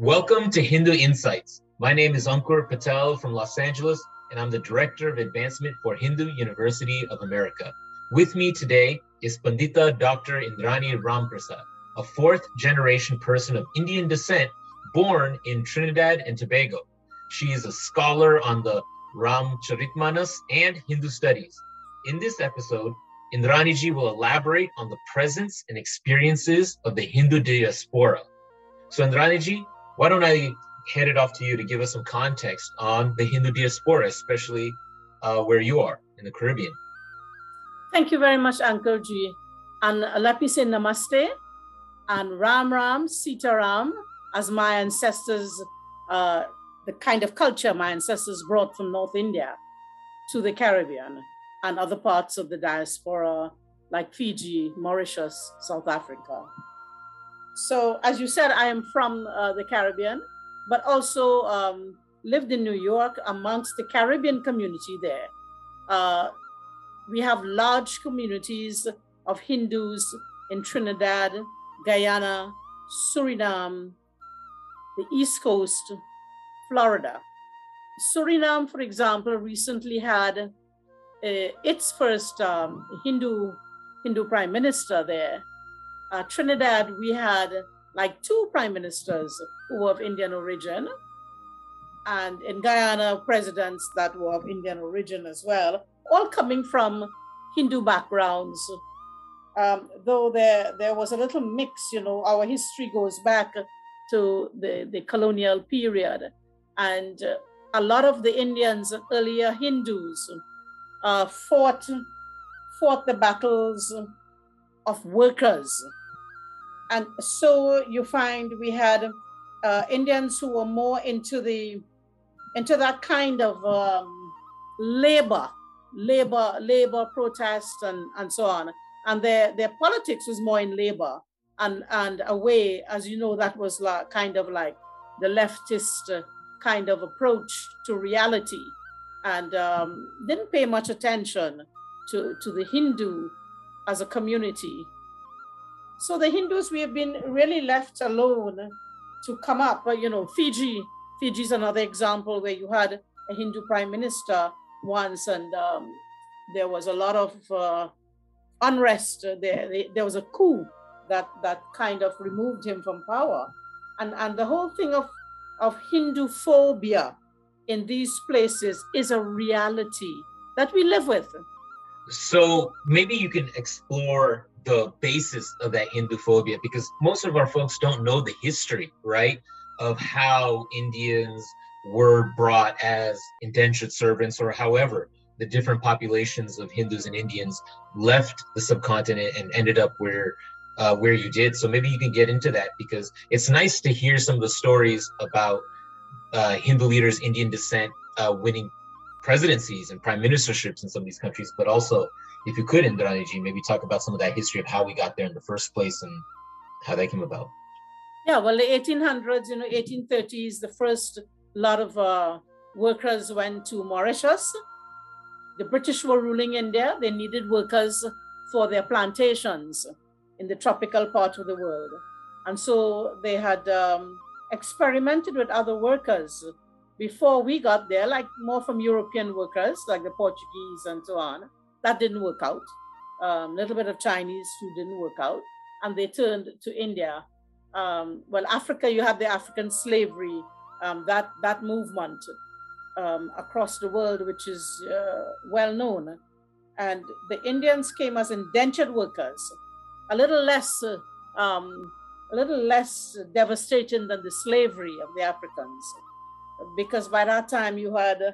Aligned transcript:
Welcome 0.00 0.48
to 0.52 0.62
Hindu 0.62 0.92
Insights. 0.92 1.60
My 1.78 1.92
name 1.92 2.14
is 2.14 2.26
Ankur 2.26 2.66
Patel 2.66 3.18
from 3.18 3.34
Los 3.34 3.58
Angeles, 3.58 4.02
and 4.30 4.40
I'm 4.40 4.50
the 4.50 4.58
Director 4.58 5.10
of 5.10 5.18
Advancement 5.18 5.76
for 5.82 5.94
Hindu 5.94 6.30
University 6.38 7.06
of 7.08 7.20
America. 7.20 7.70
With 8.10 8.34
me 8.34 8.50
today 8.50 9.02
is 9.20 9.36
Pandita 9.44 9.98
Dr. 9.98 10.40
Indrani 10.40 10.98
Rampersad, 10.98 11.60
a 11.98 12.02
fourth 12.02 12.40
generation 12.56 13.18
person 13.18 13.58
of 13.58 13.66
Indian 13.76 14.08
descent 14.08 14.50
born 14.94 15.38
in 15.44 15.66
Trinidad 15.66 16.22
and 16.26 16.38
Tobago. 16.38 16.78
She 17.28 17.52
is 17.52 17.66
a 17.66 17.72
scholar 17.72 18.40
on 18.40 18.62
the 18.62 18.80
Ramcharitmanas 19.14 20.34
and 20.50 20.82
Hindu 20.88 21.10
studies. 21.10 21.60
In 22.06 22.18
this 22.18 22.40
episode, 22.40 22.94
Indraniji 23.34 23.94
will 23.94 24.08
elaborate 24.08 24.70
on 24.78 24.88
the 24.88 24.96
presence 25.12 25.62
and 25.68 25.76
experiences 25.76 26.78
of 26.86 26.96
the 26.96 27.04
Hindu 27.04 27.40
diaspora. 27.40 28.22
So, 28.88 29.06
Indraniji, 29.06 29.66
why 30.00 30.08
don't 30.08 30.24
I 30.24 30.54
hand 30.94 31.10
it 31.10 31.18
off 31.18 31.34
to 31.34 31.44
you 31.44 31.58
to 31.58 31.62
give 31.62 31.82
us 31.82 31.92
some 31.92 32.04
context 32.04 32.72
on 32.78 33.14
the 33.18 33.24
Hindu 33.24 33.50
diaspora, 33.50 34.06
especially 34.06 34.72
uh, 35.22 35.42
where 35.42 35.60
you 35.60 35.80
are 35.80 36.00
in 36.18 36.24
the 36.24 36.30
Caribbean? 36.30 36.72
Thank 37.92 38.10
you 38.10 38.18
very 38.18 38.38
much, 38.38 38.60
Ankurji. 38.60 39.34
And 39.82 40.00
let 40.22 40.40
me 40.40 40.48
say 40.48 40.64
namaste 40.64 41.28
and 42.08 42.40
Ram 42.40 42.72
Ram, 42.72 43.08
Sita 43.08 43.54
Ram, 43.54 43.92
as 44.34 44.50
my 44.50 44.76
ancestors, 44.76 45.52
uh, 46.08 46.44
the 46.86 46.94
kind 46.94 47.22
of 47.22 47.34
culture 47.34 47.74
my 47.74 47.90
ancestors 47.90 48.42
brought 48.48 48.74
from 48.74 48.92
North 48.92 49.14
India 49.14 49.54
to 50.32 50.40
the 50.40 50.54
Caribbean 50.54 51.22
and 51.62 51.78
other 51.78 51.96
parts 51.96 52.38
of 52.38 52.48
the 52.48 52.56
diaspora 52.56 53.50
like 53.90 54.14
Fiji, 54.14 54.72
Mauritius, 54.78 55.52
South 55.60 55.88
Africa. 55.88 56.46
So, 57.68 58.00
as 58.02 58.18
you 58.18 58.26
said, 58.26 58.50
I 58.52 58.66
am 58.66 58.82
from 58.82 59.26
uh, 59.26 59.52
the 59.52 59.64
Caribbean, 59.64 60.22
but 60.68 60.82
also 60.86 61.42
um, 61.42 61.98
lived 62.24 62.52
in 62.52 62.64
New 62.64 62.72
York 62.72 63.18
amongst 63.26 63.76
the 63.76 63.84
Caribbean 63.84 64.42
community 64.42 64.98
there. 65.02 65.28
Uh, 65.88 66.28
we 67.10 67.20
have 67.20 67.44
large 67.44 68.00
communities 68.00 68.86
of 69.26 69.40
Hindus 69.40 70.04
in 70.50 70.62
Trinidad, 70.62 71.32
Guyana, 71.84 72.50
Suriname, 73.14 73.92
the 74.96 75.04
East 75.12 75.42
Coast, 75.42 75.92
Florida. 76.68 77.20
Suriname, 78.14 78.70
for 78.70 78.80
example, 78.80 79.34
recently 79.34 79.98
had 79.98 80.38
uh, 80.38 80.48
its 81.62 81.92
first 81.92 82.40
um, 82.40 82.86
Hindu 83.04 83.52
Hindu 84.02 84.24
prime 84.24 84.50
minister 84.50 85.04
there. 85.04 85.42
Uh, 86.10 86.22
Trinidad, 86.24 86.98
we 86.98 87.10
had 87.10 87.52
like 87.94 88.20
two 88.22 88.48
prime 88.52 88.72
ministers 88.72 89.32
who 89.68 89.80
were 89.80 89.90
of 89.90 90.00
Indian 90.00 90.32
origin, 90.32 90.88
and 92.06 92.42
in 92.42 92.60
Guyana, 92.60 93.22
presidents 93.24 93.88
that 93.96 94.18
were 94.18 94.34
of 94.34 94.48
Indian 94.48 94.78
origin 94.78 95.26
as 95.26 95.44
well, 95.46 95.86
all 96.10 96.26
coming 96.28 96.64
from 96.64 97.08
Hindu 97.56 97.82
backgrounds. 97.82 98.60
Um, 99.56 99.90
though 100.04 100.30
there 100.30 100.72
there 100.78 100.94
was 100.94 101.12
a 101.12 101.16
little 101.16 101.40
mix, 101.40 101.72
you 101.92 102.00
know, 102.00 102.24
our 102.24 102.46
history 102.46 102.90
goes 102.92 103.18
back 103.24 103.52
to 104.10 104.50
the, 104.58 104.88
the 104.90 105.00
colonial 105.02 105.60
period. 105.60 106.32
And 106.76 107.22
uh, 107.22 107.36
a 107.74 107.80
lot 107.80 108.04
of 108.04 108.22
the 108.22 108.38
Indians, 108.38 108.92
earlier 109.12 109.52
Hindus, 109.52 110.32
uh, 111.02 111.26
fought, 111.26 111.88
fought 112.78 113.06
the 113.06 113.14
battles 113.14 113.94
of 114.86 115.04
workers. 115.04 115.70
And 116.90 117.06
so 117.20 117.84
you 117.88 118.04
find 118.04 118.58
we 118.58 118.70
had 118.70 119.10
uh, 119.62 119.82
Indians 119.88 120.38
who 120.38 120.48
were 120.56 120.64
more 120.64 121.00
into 121.00 121.40
the 121.40 121.80
into 122.56 122.76
that 122.76 123.00
kind 123.00 123.40
of 123.40 123.64
um, 123.64 124.32
labor, 124.80 125.48
labor, 125.94 126.56
labor 126.60 127.06
protest 127.14 127.72
and, 127.82 128.10
and 128.18 128.32
so 128.32 128.44
on. 128.44 128.72
And 129.06 129.22
their, 129.22 129.54
their 129.56 129.70
politics 129.80 130.26
was 130.26 130.40
more 130.40 130.58
in 130.58 130.76
labor 130.76 131.20
and 131.60 131.84
and 131.90 132.22
away 132.26 132.82
as 132.88 133.06
you 133.06 133.18
know 133.18 133.36
that 133.36 133.56
was 133.56 133.80
like, 133.80 134.10
kind 134.10 134.36
of 134.36 134.48
like 134.48 134.76
the 135.20 135.28
leftist 135.28 136.10
uh, 136.10 136.22
kind 136.60 136.88
of 136.88 137.02
approach 137.02 137.52
to 137.86 137.96
reality 137.96 138.64
and 139.24 139.54
um, 139.54 140.10
didn't 140.26 140.50
pay 140.50 140.64
much 140.66 140.88
attention 140.88 141.62
to, 142.08 142.34
to 142.40 142.50
the 142.52 142.64
hindu 142.64 143.28
as 143.86 144.00
a 144.00 144.06
community 144.06 144.86
so 146.00 146.18
the 146.18 146.30
hindus 146.30 146.70
we 146.70 146.80
have 146.80 146.94
been 146.94 147.16
really 147.26 147.60
left 147.60 148.00
alone 148.00 148.68
to 149.24 149.36
come 149.38 149.60
up 149.60 149.84
but 149.84 149.98
you 149.98 150.08
know 150.08 150.26
fiji 150.26 150.82
fiji 151.20 151.42
is 151.42 151.52
another 151.52 151.80
example 151.80 152.40
where 152.40 152.52
you 152.52 152.70
had 152.70 153.00
a 153.30 153.34
hindu 153.34 153.62
prime 153.66 153.90
minister 153.90 154.50
once 154.82 155.28
and 155.28 155.54
um, 155.54 155.92
there 156.54 156.68
was 156.68 156.86
a 156.86 156.92
lot 156.92 157.14
of 157.16 157.32
uh, 157.50 157.88
unrest 158.62 159.24
there 159.40 159.68
there 159.94 160.04
was 160.04 160.16
a 160.16 160.22
coup 160.22 160.66
that 161.10 161.28
that 161.42 161.62
kind 161.74 162.02
of 162.02 162.14
removed 162.18 162.64
him 162.64 162.80
from 162.82 163.04
power. 163.04 163.52
And 163.98 164.14
and 164.16 164.38
the 164.38 164.46
whole 164.46 164.70
thing 164.70 164.94
of 164.94 165.10
of 165.60 165.76
Hindu 165.90 166.28
phobia 166.28 167.16
in 167.68 167.84
these 167.84 168.12
places 168.30 168.82
is 168.94 169.10
a 169.10 169.20
reality 169.20 170.14
that 170.56 170.72
we 170.72 170.84
live 170.84 171.06
with. 171.06 171.28
So 172.08 172.72
maybe 172.86 173.14
you 173.14 173.28
can 173.28 173.50
explore 173.54 174.48
the 174.64 174.92
basis 175.00 175.54
of 175.60 175.72
that 175.72 175.88
Hindu 175.92 176.18
phobia 176.18 176.58
because 176.62 176.88
most 177.00 177.24
of 177.24 177.36
our 177.36 177.46
folks 177.46 177.78
don't 177.78 178.04
know 178.04 178.20
the 178.20 178.34
history, 178.42 178.92
right? 179.04 179.40
Of 179.78 179.98
how 179.98 180.66
Indians 180.76 181.46
were 181.86 182.30
brought 182.36 182.80
as 182.82 183.20
indentured 183.40 183.92
servants 183.92 184.40
or 184.40 184.50
however 184.50 185.08
the 185.38 185.46
different 185.46 185.82
populations 185.82 186.58
of 186.58 186.70
Hindus 186.70 187.06
and 187.06 187.16
Indians 187.16 187.62
left 187.96 188.44
the 188.54 188.60
subcontinent 188.60 189.36
and 189.36 189.50
ended 189.54 189.78
up 189.78 189.94
where 189.98 190.34
uh, 190.78 190.96
where 190.96 191.12
you 191.12 191.30
did. 191.30 191.56
So 191.56 191.68
maybe 191.68 191.88
you 191.88 191.98
can 191.98 192.12
get 192.12 192.28
into 192.28 192.50
that 192.52 192.70
because 192.78 193.10
it's 193.30 193.50
nice 193.50 193.80
to 193.82 193.92
hear 193.92 194.18
some 194.18 194.36
of 194.36 194.40
the 194.40 194.48
stories 194.48 195.10
about 195.20 195.60
uh, 196.32 196.56
Hindu 196.56 196.84
leaders, 196.84 197.20
Indian 197.20 197.50
descent, 197.50 197.92
uh, 198.18 198.32
winning 198.38 198.70
presidencies 199.22 199.90
and 199.90 200.02
prime 200.02 200.20
ministerships 200.20 200.82
in 200.82 200.88
some 200.88 201.02
of 201.02 201.06
these 201.06 201.18
countries. 201.18 201.52
But 201.56 201.66
also, 201.66 202.08
if 202.46 202.56
you 202.56 202.64
could, 202.64 202.84
Indraniji, 202.84 203.42
maybe 203.42 203.60
talk 203.66 203.82
about 203.82 204.02
some 204.02 204.14
of 204.14 204.20
that 204.20 204.34
history 204.34 204.60
of 204.60 204.66
how 204.66 204.84
we 204.84 204.94
got 204.94 205.16
there 205.16 205.26
in 205.26 205.34
the 205.34 205.40
first 205.40 205.74
place 205.74 206.02
and 206.02 206.22
how 206.84 206.96
that 206.96 207.08
came 207.08 207.22
about. 207.22 207.50
Yeah, 208.26 208.38
well, 208.38 208.56
the 208.56 208.64
1800s, 208.64 209.48
you 209.48 209.56
know, 209.56 209.68
1830s, 209.68 210.60
the 210.60 210.72
first 210.78 211.20
lot 211.54 211.80
of 211.80 211.96
uh, 211.98 212.38
workers 212.76 213.32
went 213.32 213.66
to 213.66 213.82
Mauritius. 213.82 214.50
The 215.58 215.64
British 215.64 216.04
were 216.04 216.20
ruling 216.20 216.54
India. 216.54 216.96
They 217.00 217.10
needed 217.10 217.50
workers 217.50 218.04
for 218.52 218.68
their 218.68 218.82
plantations 218.82 219.86
in 220.38 220.48
the 220.48 220.54
tropical 220.54 221.06
part 221.06 221.38
of 221.38 221.46
the 221.46 221.54
world. 221.54 221.90
And 222.46 222.58
so 222.58 223.18
they 223.22 223.36
had 223.36 223.68
um, 223.68 224.18
experimented 224.52 225.34
with 225.34 225.50
other 225.50 225.76
workers 225.76 226.44
before 227.00 227.42
we 227.42 227.58
got 227.58 227.88
there, 227.88 228.06
like 228.06 228.26
more 228.42 228.62
from 228.62 228.78
European 228.78 229.34
workers, 229.34 229.78
like 229.88 230.04
the 230.04 230.10
Portuguese 230.10 230.84
and 230.84 231.02
so 231.04 231.16
on. 231.16 231.48
That 231.82 231.98
didn't 231.98 232.22
work 232.22 232.40
out. 232.42 232.62
A 233.22 233.26
um, 233.26 233.56
little 233.56 233.74
bit 233.74 233.88
of 233.88 233.98
Chinese 233.98 234.48
who 234.60 234.74
didn't 234.74 235.00
work 235.00 235.18
out. 235.18 235.40
And 235.82 235.96
they 235.96 236.06
turned 236.06 236.48
to 236.62 236.70
India. 236.78 237.24
Um, 237.74 238.22
well, 238.28 238.46
Africa, 238.46 238.92
you 238.92 239.02
have 239.02 239.18
the 239.18 239.26
African 239.26 239.70
slavery, 239.70 240.42
um, 240.82 241.04
that, 241.06 241.30
that 241.40 241.62
movement 241.62 242.22
um, 242.98 243.32
across 243.38 243.78
the 243.78 243.88
world, 243.88 244.26
which 244.26 244.46
is 244.46 244.62
uh, 244.86 245.24
well 245.50 245.74
known. 245.74 246.18
And 246.78 247.02
the 247.30 247.42
Indians 247.44 247.92
came 247.92 248.18
as 248.18 248.30
indentured 248.30 248.92
workers 248.92 249.40
a 250.10 250.16
little 250.16 250.42
less 250.42 250.70
um, 251.38 251.92
a 252.32 252.36
little 252.36 252.62
less 252.62 253.18
devastating 253.34 254.06
than 254.08 254.22
the 254.22 254.30
slavery 254.30 254.96
of 255.02 255.08
the 255.16 255.22
Africans, 255.22 255.84
because 256.76 257.08
by 257.08 257.24
that 257.24 257.48
time 257.48 257.78
you 257.78 257.96
had 257.96 258.22
uh, 258.22 258.32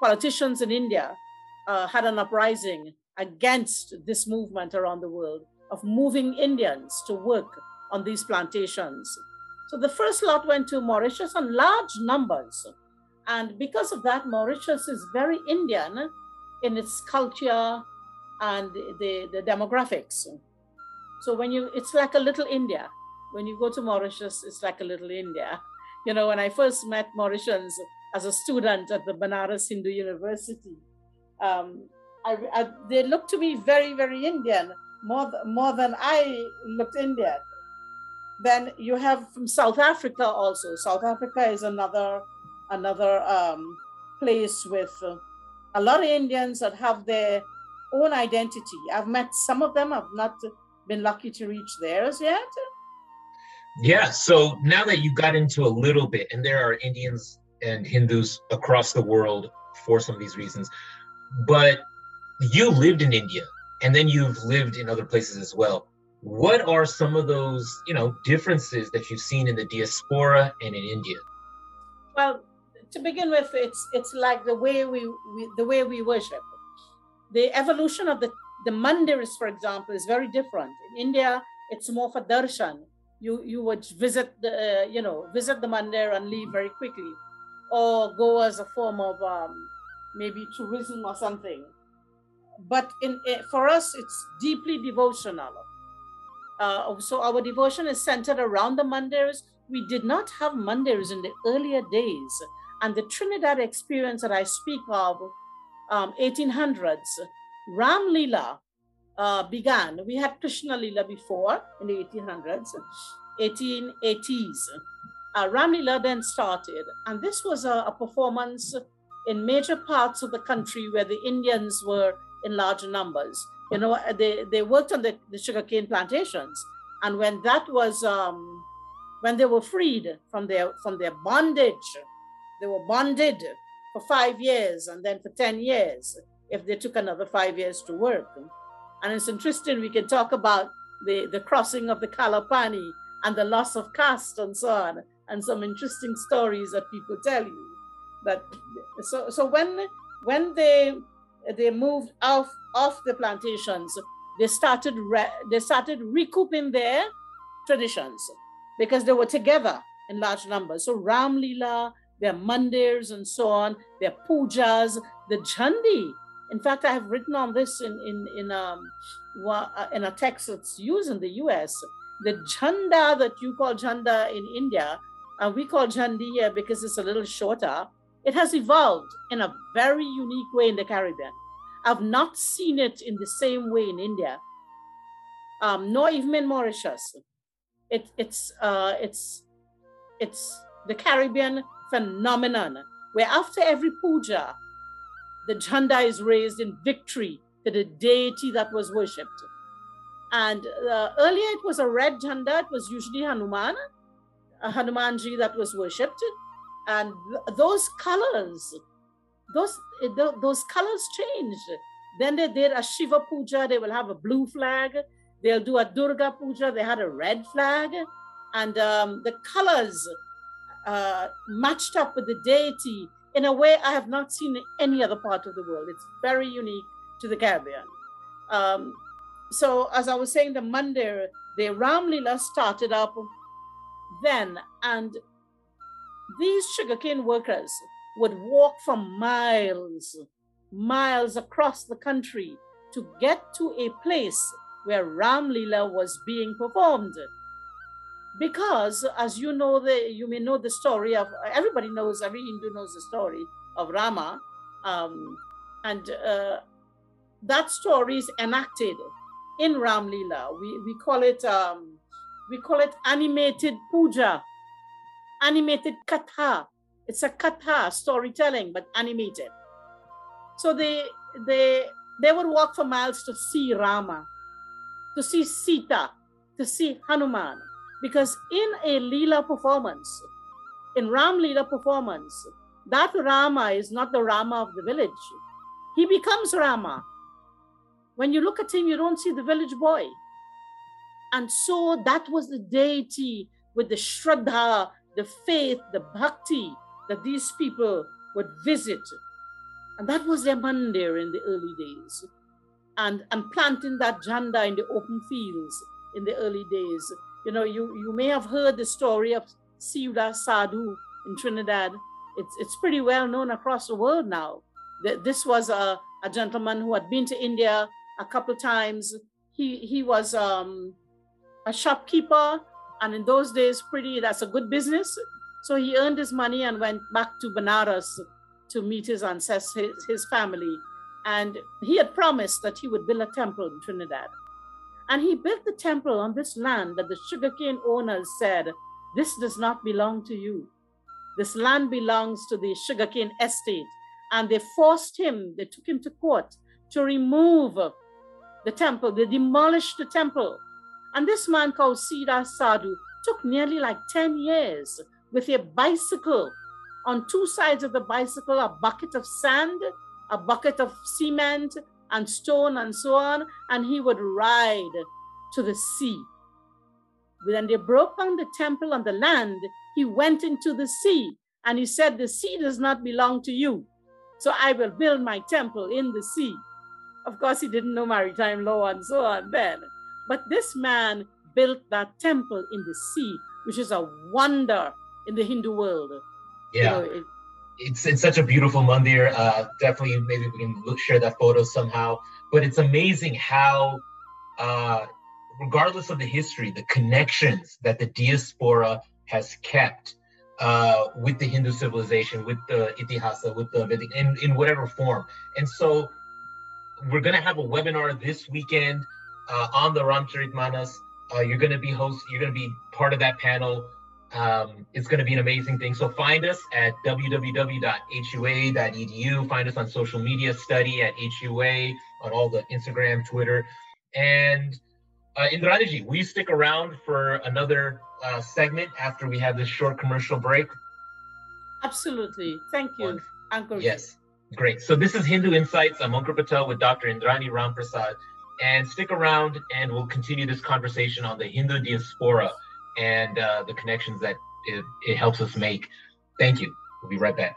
politicians 0.00 0.62
in 0.62 0.70
India 0.70 1.16
uh, 1.68 1.86
had 1.86 2.04
an 2.04 2.18
uprising 2.18 2.94
against 3.18 3.94
this 4.06 4.26
movement 4.26 4.74
around 4.74 5.00
the 5.00 5.08
world 5.08 5.42
of 5.70 5.82
moving 5.84 6.34
Indians 6.34 7.02
to 7.06 7.14
work 7.14 7.60
on 7.90 8.04
these 8.04 8.24
plantations. 8.24 9.18
So 9.68 9.76
the 9.78 9.88
first 9.88 10.22
lot 10.22 10.46
went 10.46 10.68
to 10.68 10.80
Mauritius 10.80 11.34
in 11.34 11.54
large 11.54 11.90
numbers. 12.00 12.66
And 13.26 13.58
because 13.58 13.92
of 13.92 14.02
that, 14.04 14.26
Mauritius 14.26 14.88
is 14.88 15.04
very 15.12 15.38
Indian 15.48 16.08
in 16.62 16.78
its 16.78 17.02
culture 17.02 17.82
and 18.40 18.72
the, 18.72 19.28
the 19.30 19.42
demographics. 19.42 20.26
So 21.20 21.34
when 21.34 21.52
you, 21.52 21.70
it's 21.74 21.92
like 21.92 22.14
a 22.14 22.18
little 22.18 22.46
India. 22.46 22.88
When 23.34 23.46
you 23.46 23.58
go 23.58 23.68
to 23.70 23.82
Mauritius, 23.82 24.44
it's 24.46 24.62
like 24.62 24.80
a 24.80 24.84
little 24.84 25.10
India. 25.10 25.60
You 26.06 26.14
know, 26.14 26.28
when 26.28 26.38
I 26.38 26.48
first 26.48 26.86
met 26.86 27.08
Mauritians 27.16 27.72
as 28.14 28.24
a 28.24 28.32
student 28.32 28.90
at 28.90 29.04
the 29.06 29.12
Banaras 29.12 29.68
Hindu 29.68 29.90
University, 29.90 30.76
um, 31.40 31.88
I, 32.24 32.36
I, 32.52 32.68
they 32.88 33.02
looked 33.02 33.30
to 33.30 33.38
me 33.38 33.56
very, 33.56 33.92
very 33.94 34.26
Indian, 34.26 34.72
more, 35.04 35.30
more 35.46 35.74
than 35.74 35.94
I 35.98 36.46
looked 36.66 36.96
Indian. 36.96 37.38
then 38.40 38.72
you 38.78 38.96
have 38.96 39.32
from 39.32 39.46
South 39.46 39.78
Africa 39.78 40.24
also. 40.26 40.76
South 40.76 41.04
Africa 41.04 41.48
is 41.50 41.62
another 41.62 42.22
another 42.70 43.22
um, 43.22 43.76
place 44.20 44.64
with 44.66 44.94
uh, 45.02 45.16
a 45.74 45.80
lot 45.80 46.00
of 46.00 46.06
Indians 46.06 46.60
that 46.60 46.74
have 46.74 47.06
their 47.06 47.42
own 47.92 48.12
identity. 48.12 48.80
I've 48.92 49.08
met 49.08 49.34
some 49.46 49.62
of 49.62 49.74
them. 49.74 49.92
I've 49.92 50.12
not 50.14 50.36
been 50.86 51.02
lucky 51.02 51.30
to 51.32 51.48
reach 51.48 51.70
theirs 51.80 52.20
yet. 52.20 52.48
Yeah. 53.82 54.10
So 54.10 54.58
now 54.62 54.84
that 54.84 54.98
you 55.00 55.14
got 55.14 55.36
into 55.36 55.64
a 55.64 55.68
little 55.68 56.06
bit, 56.06 56.26
and 56.32 56.44
there 56.44 56.62
are 56.64 56.74
Indians 56.74 57.38
and 57.62 57.86
Hindus 57.86 58.40
across 58.50 58.92
the 58.92 59.02
world 59.02 59.50
for 59.86 60.00
some 60.00 60.14
of 60.14 60.20
these 60.20 60.36
reasons, 60.36 60.68
but 61.46 61.80
you 62.52 62.70
lived 62.70 63.02
in 63.02 63.12
India 63.12 63.44
and 63.82 63.94
then 63.94 64.08
you've 64.08 64.42
lived 64.44 64.76
in 64.76 64.88
other 64.88 65.04
places 65.04 65.36
as 65.36 65.54
well. 65.54 65.88
What 66.20 66.66
are 66.68 66.84
some 66.84 67.14
of 67.14 67.28
those, 67.28 67.82
you 67.86 67.94
know, 67.94 68.16
differences 68.24 68.90
that 68.90 69.08
you've 69.08 69.20
seen 69.20 69.46
in 69.46 69.54
the 69.54 69.66
diaspora 69.66 70.52
and 70.62 70.74
in 70.74 70.84
India? 70.84 71.18
Well, 72.16 72.42
to 72.90 72.98
begin 72.98 73.30
with, 73.30 73.50
it's 73.54 73.88
it's 73.92 74.12
like 74.14 74.44
the 74.44 74.54
way 74.54 74.84
we, 74.84 75.06
we 75.06 75.50
the 75.56 75.64
way 75.64 75.84
we 75.84 76.02
worship. 76.02 76.42
The 77.32 77.54
evolution 77.54 78.08
of 78.08 78.18
the 78.18 78.32
the 78.64 78.72
mandirs, 78.72 79.28
for 79.38 79.46
example, 79.46 79.94
is 79.94 80.04
very 80.06 80.28
different. 80.28 80.72
In 80.90 81.06
India, 81.06 81.42
it's 81.70 81.88
more 81.90 82.10
for 82.10 82.22
darshan. 82.22 82.80
You 83.20 83.42
you 83.44 83.62
would 83.62 83.84
visit 83.98 84.34
the 84.40 84.52
uh, 84.52 84.86
you 84.88 85.02
know 85.02 85.26
visit 85.34 85.60
the 85.60 85.66
mandir 85.66 86.14
and 86.14 86.30
leave 86.30 86.50
very 86.52 86.68
quickly, 86.70 87.12
or 87.70 88.14
go 88.14 88.42
as 88.42 88.60
a 88.60 88.64
form 88.74 89.00
of 89.00 89.20
um, 89.22 89.68
maybe 90.14 90.46
tourism 90.56 91.04
or 91.04 91.14
something. 91.14 91.64
But 92.68 92.90
in 93.02 93.20
eh, 93.26 93.42
for 93.50 93.68
us, 93.68 93.94
it's 93.94 94.26
deeply 94.40 94.78
devotional. 94.78 95.52
Uh, 96.60 96.98
so 96.98 97.22
our 97.22 97.40
devotion 97.40 97.86
is 97.86 98.02
centered 98.02 98.38
around 98.38 98.76
the 98.76 98.82
mandirs. 98.82 99.42
We 99.70 99.86
did 99.86 100.04
not 100.04 100.30
have 100.40 100.52
mandirs 100.52 101.12
in 101.12 101.22
the 101.22 101.32
earlier 101.46 101.82
days, 101.92 102.42
and 102.82 102.94
the 102.94 103.02
Trinidad 103.02 103.58
experience 103.58 104.22
that 104.22 104.32
I 104.32 104.42
speak 104.44 104.80
of, 104.88 105.20
um, 105.90 106.14
1800s, 106.20 107.18
Ram 107.76 108.12
Lila 108.12 108.60
uh, 109.18 109.42
began. 109.42 110.00
We 110.06 110.16
had 110.16 110.40
Krishna 110.40 110.76
Lila 110.76 111.04
before 111.04 111.60
in 111.80 111.88
the 111.88 111.94
1800s, 111.94 112.68
1880s. 113.40 114.56
Uh, 115.34 115.48
Ram 115.50 115.72
Lila 115.72 116.00
then 116.02 116.22
started, 116.22 116.84
and 117.06 117.20
this 117.20 117.44
was 117.44 117.64
a, 117.64 117.84
a 117.86 117.92
performance 117.92 118.74
in 119.26 119.44
major 119.44 119.76
parts 119.76 120.22
of 120.22 120.30
the 120.30 120.38
country 120.38 120.88
where 120.90 121.04
the 121.04 121.20
Indians 121.26 121.82
were 121.86 122.14
in 122.44 122.56
larger 122.56 122.88
numbers. 122.88 123.46
You 123.70 123.78
know, 123.78 123.98
they, 124.16 124.44
they 124.50 124.62
worked 124.62 124.92
on 124.92 125.02
the, 125.02 125.18
the 125.30 125.38
sugarcane 125.38 125.86
plantations. 125.86 126.64
And 127.02 127.18
when 127.18 127.42
that 127.42 127.70
was, 127.70 128.02
um, 128.02 128.64
when 129.20 129.36
they 129.36 129.44
were 129.44 129.60
freed 129.60 130.18
from 130.30 130.46
their, 130.46 130.72
from 130.82 130.98
their 130.98 131.12
bondage, 131.22 131.74
they 132.60 132.66
were 132.66 132.84
bonded 132.86 133.42
for 133.92 134.02
five 134.08 134.40
years 134.40 134.88
and 134.88 135.04
then 135.04 135.20
for 135.20 135.28
10 135.28 135.60
years 135.60 136.18
if 136.50 136.64
they 136.64 136.76
took 136.76 136.96
another 136.96 137.26
five 137.26 137.58
years 137.58 137.82
to 137.82 137.92
work. 137.92 138.28
And 139.02 139.12
it's 139.12 139.28
interesting, 139.28 139.80
we 139.80 139.90
can 139.90 140.06
talk 140.08 140.32
about 140.32 140.72
the, 141.04 141.26
the 141.30 141.40
crossing 141.40 141.90
of 141.90 142.00
the 142.00 142.08
Kalapani 142.08 142.90
and 143.24 143.36
the 143.36 143.44
loss 143.44 143.76
of 143.76 143.92
caste 143.92 144.38
and 144.38 144.56
so 144.56 144.68
on, 144.68 145.02
and 145.28 145.44
some 145.44 145.62
interesting 145.62 146.14
stories 146.16 146.70
that 146.72 146.90
people 146.90 147.16
tell 147.22 147.44
you. 147.44 147.76
But 148.24 148.44
so 149.02 149.30
so 149.30 149.46
when 149.46 149.86
when 150.24 150.54
they 150.54 150.94
they 151.56 151.70
moved 151.70 152.12
off 152.22 152.48
off 152.74 153.00
the 153.04 153.14
plantations, 153.14 153.96
they 154.38 154.46
started 154.46 154.94
re- 154.96 155.32
they 155.50 155.60
started 155.60 156.00
recouping 156.02 156.72
their 156.72 157.06
traditions 157.66 158.20
because 158.78 159.04
they 159.04 159.12
were 159.12 159.26
together 159.26 159.80
in 160.10 160.20
large 160.20 160.46
numbers. 160.46 160.84
So 160.84 160.94
Ram 160.94 161.40
Lila, 161.40 161.94
their 162.20 162.34
mandirs 162.34 163.12
and 163.12 163.26
so 163.26 163.48
on, 163.48 163.76
their 164.00 164.14
pujas, 164.28 164.98
the 165.28 165.36
Jhandi. 165.38 166.12
In 166.50 166.60
fact, 166.60 166.84
I 166.84 166.92
have 166.92 167.06
written 167.06 167.34
on 167.34 167.52
this 167.52 167.80
in 167.80 167.98
in 168.00 168.26
in 168.34 168.50
um 168.50 168.90
uh, 169.46 169.86
in 169.92 170.04
a 170.04 170.10
text 170.10 170.46
that's 170.46 170.78
used 170.78 171.10
in 171.10 171.20
the 171.20 171.28
U.S. 171.44 171.74
The 172.24 172.34
Jhanda 172.34 173.18
that 173.18 173.32
you 173.40 173.54
call 173.54 173.74
Jhanda 173.74 174.30
in 174.30 174.46
India, 174.56 174.98
and 175.40 175.54
we 175.54 175.66
call 175.66 175.86
Jhandi 175.86 176.32
here 176.34 176.50
because 176.50 176.82
it's 176.82 176.98
a 176.98 177.02
little 177.02 177.24
shorter 177.24 177.86
it 178.28 178.34
has 178.34 178.54
evolved 178.54 179.14
in 179.30 179.40
a 179.40 179.54
very 179.74 180.04
unique 180.04 180.52
way 180.52 180.68
in 180.68 180.76
the 180.76 180.84
Caribbean. 180.84 181.32
I've 181.86 182.02
not 182.02 182.36
seen 182.36 182.78
it 182.78 183.00
in 183.00 183.16
the 183.18 183.26
same 183.26 183.70
way 183.70 183.88
in 183.88 183.98
India, 183.98 184.38
um, 185.62 185.92
nor 185.92 186.10
even 186.10 186.34
in 186.34 186.46
Mauritius. 186.46 187.16
It, 187.90 188.10
it's, 188.18 188.52
uh, 188.60 188.94
it's, 189.00 189.44
it's 190.20 190.60
the 190.86 190.94
Caribbean 190.94 191.64
phenomenon 191.88 192.84
where 193.14 193.26
after 193.26 193.62
every 193.62 193.92
puja, 194.02 194.54
the 195.48 195.54
jhanda 195.54 196.04
is 196.04 196.22
raised 196.22 196.60
in 196.60 196.76
victory 196.84 197.40
to 197.64 197.72
the 197.72 197.84
deity 197.84 198.50
that 198.52 198.72
was 198.72 198.92
worshipped. 198.92 199.42
And 200.30 200.66
uh, 200.66 201.08
earlier 201.18 201.50
it 201.56 201.64
was 201.64 201.78
a 201.78 201.88
red 201.88 202.20
jhanda, 202.20 202.60
it 202.60 202.70
was 202.70 202.88
usually 202.90 203.22
Hanuman, 203.22 203.74
Hanumanji 204.62 205.36
that 205.38 205.56
was 205.56 205.74
worshipped. 205.74 206.22
And 206.86 207.12
those 207.56 207.88
colors 208.00 208.74
those 209.54 209.78
those 210.42 210.62
colors 210.64 211.08
changed 211.16 211.70
then 212.18 212.36
they 212.36 212.48
did 212.48 212.72
a 212.72 212.82
shiva 212.82 213.20
puja 213.20 213.66
they 213.68 213.78
will 213.78 213.92
have 213.92 214.10
a 214.10 214.14
blue 214.14 214.46
flag. 214.46 214.96
They'll 215.42 215.62
do 215.62 215.78
a 215.78 215.84
durga 215.84 216.32
puja 216.32 216.72
they 216.74 216.82
had 216.82 217.00
a 217.00 217.08
red 217.08 217.46
flag. 217.46 217.90
And 218.54 218.76
um, 218.78 219.22
the 219.24 219.34
colors 219.52 220.08
uh, 220.86 221.28
matched 221.48 221.96
up 221.96 222.16
with 222.16 222.26
the 222.26 222.40
deity 222.44 223.08
in 223.34 223.44
a 223.44 223.52
way 223.52 223.76
i 223.84 223.92
have 223.92 224.08
not 224.08 224.32
seen 224.32 224.56
in 224.56 224.62
any 224.80 225.02
other 225.02 225.16
part 225.16 225.46
of 225.46 225.54
the 225.54 225.62
world 225.62 225.88
it's 225.88 226.06
very 226.22 226.46
unique 226.46 226.84
to 227.20 227.28
the 227.28 227.36
caribbean 227.36 227.84
um, 228.50 228.92
so 229.50 229.88
as 229.94 230.08
i 230.08 230.14
was 230.14 230.32
saying 230.32 230.52
the 230.52 230.60
mandir 230.60 231.26
the 231.56 231.68
ram 231.70 232.10
lila 232.10 232.38
started 232.38 232.92
up 232.92 233.14
then 234.22 234.58
and 234.82 235.16
these 236.38 236.66
sugarcane 236.76 237.24
workers 237.24 237.72
would 238.18 238.38
walk 238.38 238.74
for 238.84 238.96
miles, 238.96 240.16
miles 240.70 241.36
across 241.36 241.84
the 241.84 241.96
country 241.96 242.56
to 242.92 243.06
get 243.20 243.54
to 243.54 243.74
a 243.78 243.90
place 244.02 244.40
where 244.84 245.04
Ram 245.04 245.50
Lila 245.50 245.86
was 245.88 246.18
being 246.26 246.54
performed. 246.58 247.14
Because, 248.38 249.06
as 249.16 249.38
you 249.38 249.52
know, 249.52 249.80
the, 249.80 250.10
you 250.12 250.28
may 250.28 250.38
know 250.38 250.58
the 250.58 250.70
story 250.70 251.16
of 251.16 251.26
everybody 251.52 251.88
knows, 251.88 252.22
every 252.22 252.40
Hindu 252.40 252.72
knows 252.72 252.94
the 252.94 253.00
story 253.00 253.42
of 253.76 253.90
Rama, 253.90 254.40
um, 254.84 255.36
and 255.84 256.08
uh, 256.10 256.58
that 257.42 257.70
story 257.70 258.18
is 258.18 258.30
enacted 258.38 258.96
in 259.60 259.78
Ram 259.78 260.10
Lila. 260.10 260.50
We 260.60 260.78
we 260.84 260.94
call 260.98 261.22
it 261.22 261.44
um, 261.44 261.98
we 262.50 262.58
call 262.58 262.80
it 262.80 262.94
animated 263.06 263.74
puja 263.90 264.42
animated 265.42 265.94
katha. 266.06 266.66
It's 267.06 267.22
a 267.22 267.30
katha 267.30 267.92
storytelling, 267.92 268.72
but 268.72 268.86
animated. 268.94 269.48
So 270.58 270.74
they 270.74 271.04
they 271.46 271.86
they 272.20 272.32
would 272.32 272.46
walk 272.46 272.74
for 272.74 272.84
miles 272.84 273.22
to 273.24 273.34
see 273.34 273.72
Rama, 273.74 274.26
to 275.16 275.22
see 275.22 275.44
Sita, 275.44 276.10
to 276.58 276.66
see 276.66 277.00
Hanuman, 277.08 277.58
because 278.02 278.36
in 278.50 278.72
a 278.84 279.00
Leela 279.00 279.46
performance, 279.46 280.22
in 280.96 281.08
Ram 281.08 281.38
Leela 281.38 281.68
performance, 281.68 282.46
that 282.86 283.12
Rama 283.14 283.70
is 283.70 283.92
not 283.92 284.12
the 284.12 284.22
Rama 284.22 284.62
of 284.62 284.74
the 284.74 284.82
village. 284.82 285.10
He 285.96 286.06
becomes 286.06 286.54
Rama. 286.54 287.04
When 288.16 288.32
you 288.32 288.40
look 288.40 288.60
at 288.60 288.72
him, 288.72 288.88
you 288.88 288.96
don't 288.96 289.18
see 289.18 289.32
the 289.32 289.42
village 289.42 289.74
boy. 289.78 290.06
And 291.32 291.50
so 291.50 292.02
that 292.04 292.28
was 292.28 292.48
the 292.48 292.58
deity 292.58 293.48
with 293.74 293.88
the 293.88 293.96
Shraddha, 293.96 294.90
the 295.16 295.24
faith, 295.46 295.78
the 295.92 296.00
bhakti 296.00 296.72
that 297.08 297.22
these 297.22 297.52
people 297.52 298.04
would 298.34 298.48
visit. 298.64 299.00
And 299.98 300.08
that 300.08 300.26
was 300.26 300.44
their 300.44 300.56
mandir 300.56 301.20
in 301.20 301.32
the 301.32 301.40
early 301.46 301.74
days. 301.78 302.24
And, 302.96 303.24
and 303.30 303.50
planting 303.52 303.98
that 303.98 304.22
jhanda 304.22 304.66
in 304.66 304.76
the 304.76 304.86
open 304.88 305.20
fields 305.28 305.84
in 306.14 306.24
the 306.24 306.34
early 306.36 306.64
days. 306.70 307.12
You 307.46 307.52
know, 307.52 307.64
you, 307.64 307.96
you 307.98 308.12
may 308.12 308.26
have 308.26 308.44
heard 308.44 308.76
the 308.76 308.84
story 308.84 309.34
of 309.34 309.44
Siewdass 309.78 310.36
Sadhu 310.36 310.96
in 311.26 311.36
Trinidad. 311.36 311.92
It's, 312.36 312.54
it's 312.58 312.76
pretty 312.80 313.00
well 313.00 313.26
known 313.26 313.50
across 313.50 313.86
the 313.86 313.94
world 313.94 314.26
now. 314.26 314.62
This 315.24 315.46
was 315.46 315.68
a, 315.70 316.00
a 316.24 316.30
gentleman 316.30 316.80
who 316.80 316.94
had 316.94 317.08
been 317.08 317.24
to 317.26 317.42
India 317.42 317.88
a 318.20 318.24
couple 318.24 318.54
times. 318.56 319.14
He, 319.52 319.78
he 319.78 320.02
was 320.02 320.34
um, 320.34 320.94
a 321.66 321.72
shopkeeper 321.72 322.60
and 323.00 323.14
in 323.14 323.24
those 323.24 323.52
days, 323.52 323.82
pretty 323.82 324.20
that's 324.20 324.42
a 324.42 324.46
good 324.46 324.70
business. 324.70 325.16
So 325.62 325.76
he 325.76 325.96
earned 325.96 326.18
his 326.18 326.32
money 326.32 326.62
and 326.62 326.80
went 326.80 327.00
back 327.12 327.28
to 327.40 327.50
Benares 327.50 328.06
to 328.70 328.82
meet 328.82 329.06
his 329.06 329.22
ancestors, 329.22 329.74
his, 329.74 330.04
his 330.06 330.26
family. 330.28 330.76
And 331.24 331.58
he 331.82 331.96
had 331.96 332.14
promised 332.14 332.62
that 332.62 332.78
he 332.78 332.88
would 332.88 333.06
build 333.06 333.22
a 333.22 333.26
temple 333.34 333.66
in 333.66 333.80
Trinidad. 333.80 334.28
And 335.08 335.22
he 335.22 335.34
built 335.34 335.64
the 335.64 335.72
temple 335.72 336.20
on 336.20 336.34
this 336.34 336.56
land 336.56 336.96
that 336.96 337.08
the 337.08 337.16
sugarcane 337.30 337.78
owners 337.86 338.28
said, 338.38 338.72
This 339.16 339.34
does 339.40 339.58
not 339.58 339.84
belong 339.84 340.24
to 340.26 340.34
you. 340.34 340.68
This 341.38 341.56
land 341.56 341.90
belongs 341.90 342.44
to 342.48 342.56
the 342.56 342.74
sugarcane 342.86 343.30
estate. 343.42 343.86
And 344.32 344.48
they 344.48 344.60
forced 344.76 345.18
him, 345.18 345.54
they 345.56 345.64
took 345.64 345.88
him 345.88 346.02
to 346.02 346.10
court 346.10 346.56
to 346.90 347.02
remove 347.02 347.74
the 348.64 348.72
temple. 348.72 349.12
They 349.12 349.24
demolished 349.24 349.96
the 349.96 350.04
temple. 350.04 350.58
And 351.14 351.26
this 351.26 351.48
man 351.48 351.72
called 351.72 351.96
Siewdass 351.98 352.48
Sadhu 352.58 352.94
took 353.24 353.44
nearly 353.44 353.78
like 353.78 353.98
10 354.10 354.38
years 354.38 355.00
with 355.32 355.48
a 355.48 355.58
bicycle. 355.58 356.52
On 357.06 357.26
two 357.30 357.46
sides 357.46 357.84
of 357.84 357.92
the 357.92 358.00
bicycle, 358.00 358.58
a 358.58 358.68
bucket 358.68 359.14
of 359.14 359.24
sand, 359.24 359.80
a 360.30 360.36
bucket 360.36 360.78
of 360.80 360.92
cement, 361.04 361.76
and 362.10 362.28
stone 362.28 362.76
and 362.76 362.94
so 362.94 363.14
on, 363.14 363.46
and 363.70 363.84
he 363.86 364.00
would 364.00 364.18
ride 364.18 365.04
to 365.54 365.62
the 365.62 365.74
sea. 365.74 366.22
When 367.46 367.66
they 367.66 367.76
broke 367.76 368.18
down 368.18 368.36
the 368.36 368.46
temple 368.56 368.92
on 368.92 369.04
the 369.04 369.12
land, 369.12 369.60
he 369.94 370.04
went 370.04 370.42
into 370.42 370.74
the 370.74 370.86
sea 370.86 371.32
and 371.64 371.78
he 371.78 371.86
said, 371.86 372.18
The 372.18 372.28
sea 372.28 372.58
does 372.58 372.78
not 372.78 373.04
belong 373.04 373.42
to 373.42 373.52
you. 373.52 373.86
So 374.38 374.52
I 374.58 374.72
will 374.72 374.90
build 374.90 375.20
my 375.22 375.40
temple 375.48 375.86
in 375.86 376.12
the 376.12 376.22
sea. 376.22 376.54
Of 377.26 377.38
course, 377.38 377.60
he 377.60 377.68
didn't 377.68 377.94
know 377.94 378.06
maritime 378.06 378.64
law 378.64 378.86
and 378.86 379.04
so 379.04 379.24
on 379.24 379.50
then. 379.50 379.82
But 380.28 380.44
this 380.48 380.74
man 380.76 381.26
built 381.54 381.78
that 381.90 382.18
temple 382.20 382.64
in 382.72 382.84
the 382.84 382.94
sea, 383.14 383.36
which 383.66 383.78
is 383.78 383.90
a 383.90 384.08
wonder 384.32 384.92
in 385.26 385.34
the 385.34 385.44
Hindu 385.44 385.72
world. 385.72 386.12
Yeah. 386.72 386.82
You 386.82 386.88
know, 386.90 387.00
it, 387.12 387.24
it's 387.78 388.06
it's 388.06 388.22
such 388.22 388.38
a 388.38 388.42
beautiful 388.42 388.82
mandir. 388.82 389.32
Uh, 389.34 389.68
definitely, 389.80 390.20
maybe 390.20 390.48
we 390.48 390.58
can 390.58 390.96
share 390.96 391.20
that 391.20 391.38
photo 391.38 391.62
somehow. 391.62 392.18
But 392.52 392.64
it's 392.64 392.78
amazing 392.78 393.34
how, 393.34 394.00
uh, 394.58 395.06
regardless 395.60 396.10
of 396.10 396.18
the 396.18 396.26
history, 396.26 396.70
the 396.70 396.84
connections 396.84 397.78
that 397.82 397.98
the 397.98 398.06
diaspora 398.06 399.02
has 399.26 399.56
kept 399.62 400.14
uh, 400.58 401.04
with 401.16 401.38
the 401.38 401.46
Hindu 401.46 401.72
civilization, 401.72 402.44
with 402.44 402.58
the 402.68 402.94
Itihasa, 402.98 403.54
with 403.54 403.70
the 403.72 403.86
Vedic, 403.86 404.14
in, 404.14 404.36
in 404.42 404.54
whatever 404.54 404.86
form. 404.86 405.24
And 405.56 405.68
so 405.68 406.08
we're 407.10 407.20
going 407.20 407.36
to 407.36 407.42
have 407.42 407.58
a 407.58 407.62
webinar 407.62 408.20
this 408.20 408.48
weekend 408.48 409.04
uh, 409.48 409.68
on 409.74 409.94
the 409.94 410.00
Ramcharitmanas. 410.00 410.96
Uh, 411.34 411.40
you're 411.40 411.58
going 411.58 411.72
to 411.72 411.78
be 411.78 411.90
host. 411.90 412.24
You're 412.30 412.40
going 412.40 412.52
to 412.52 412.58
be 412.58 412.72
part 412.92 413.12
of 413.12 413.20
that 413.20 413.38
panel. 413.38 413.88
Um, 414.32 414.86
it's 414.92 415.08
going 415.08 415.20
to 415.20 415.24
be 415.24 415.32
an 415.32 415.38
amazing 415.38 415.78
thing. 415.78 415.94
So 415.94 416.10
find 416.10 416.44
us 416.44 416.60
at 416.74 416.92
www.hua.edu. 417.06 417.88
Find 419.48 419.68
us 419.68 419.76
on 419.76 419.88
social 419.88 420.20
media, 420.20 420.52
study 420.52 421.02
at 421.02 421.14
HUA 421.14 421.94
on 422.22 422.32
all 422.32 422.48
the 422.48 422.62
Instagram, 422.70 423.26
Twitter, 423.26 423.64
and 424.14 424.78
uh, 425.38 425.46
Indraniji, 425.52 426.04
will 426.04 426.16
you 426.16 426.24
stick 426.24 426.50
around 426.50 426.96
for 427.04 427.36
another 427.36 428.00
uh, 428.24 428.40
segment 428.40 428.90
after 428.98 429.28
we 429.28 429.38
have 429.38 429.56
this 429.56 429.68
short 429.68 429.96
commercial 429.98 430.36
break? 430.36 430.66
Absolutely. 431.84 432.58
Thank 432.72 432.90
you, 432.98 433.20
Ankur. 433.52 433.80
Yes, 433.80 434.16
great. 434.56 434.80
So 434.80 434.96
this 434.96 435.14
is 435.14 435.24
Hindu 435.24 435.52
Insights. 435.52 436.00
I'm 436.00 436.10
Ankur 436.10 436.34
Patel 436.34 436.66
with 436.66 436.80
Dr. 436.80 437.06
Indrani 437.06 437.48
Rampersad. 437.50 438.14
And 438.60 438.88
stick 438.88 439.12
around 439.12 439.60
and 439.76 439.92
we'll 439.92 440.08
continue 440.08 440.44
this 440.44 440.60
conversation 440.60 441.24
on 441.24 441.38
the 441.38 441.46
Hindu 441.46 441.78
diaspora 441.78 442.50
and 442.98 443.38
uh, 443.38 443.64
the 443.66 443.74
connections 443.74 444.20
that 444.20 444.36
it, 444.66 444.84
it 445.06 445.16
helps 445.16 445.40
us 445.40 445.56
make. 445.56 445.88
Thank 446.38 446.60
you. 446.60 446.74
We'll 447.02 447.10
be 447.10 447.18
right 447.18 447.36
back. 447.36 447.56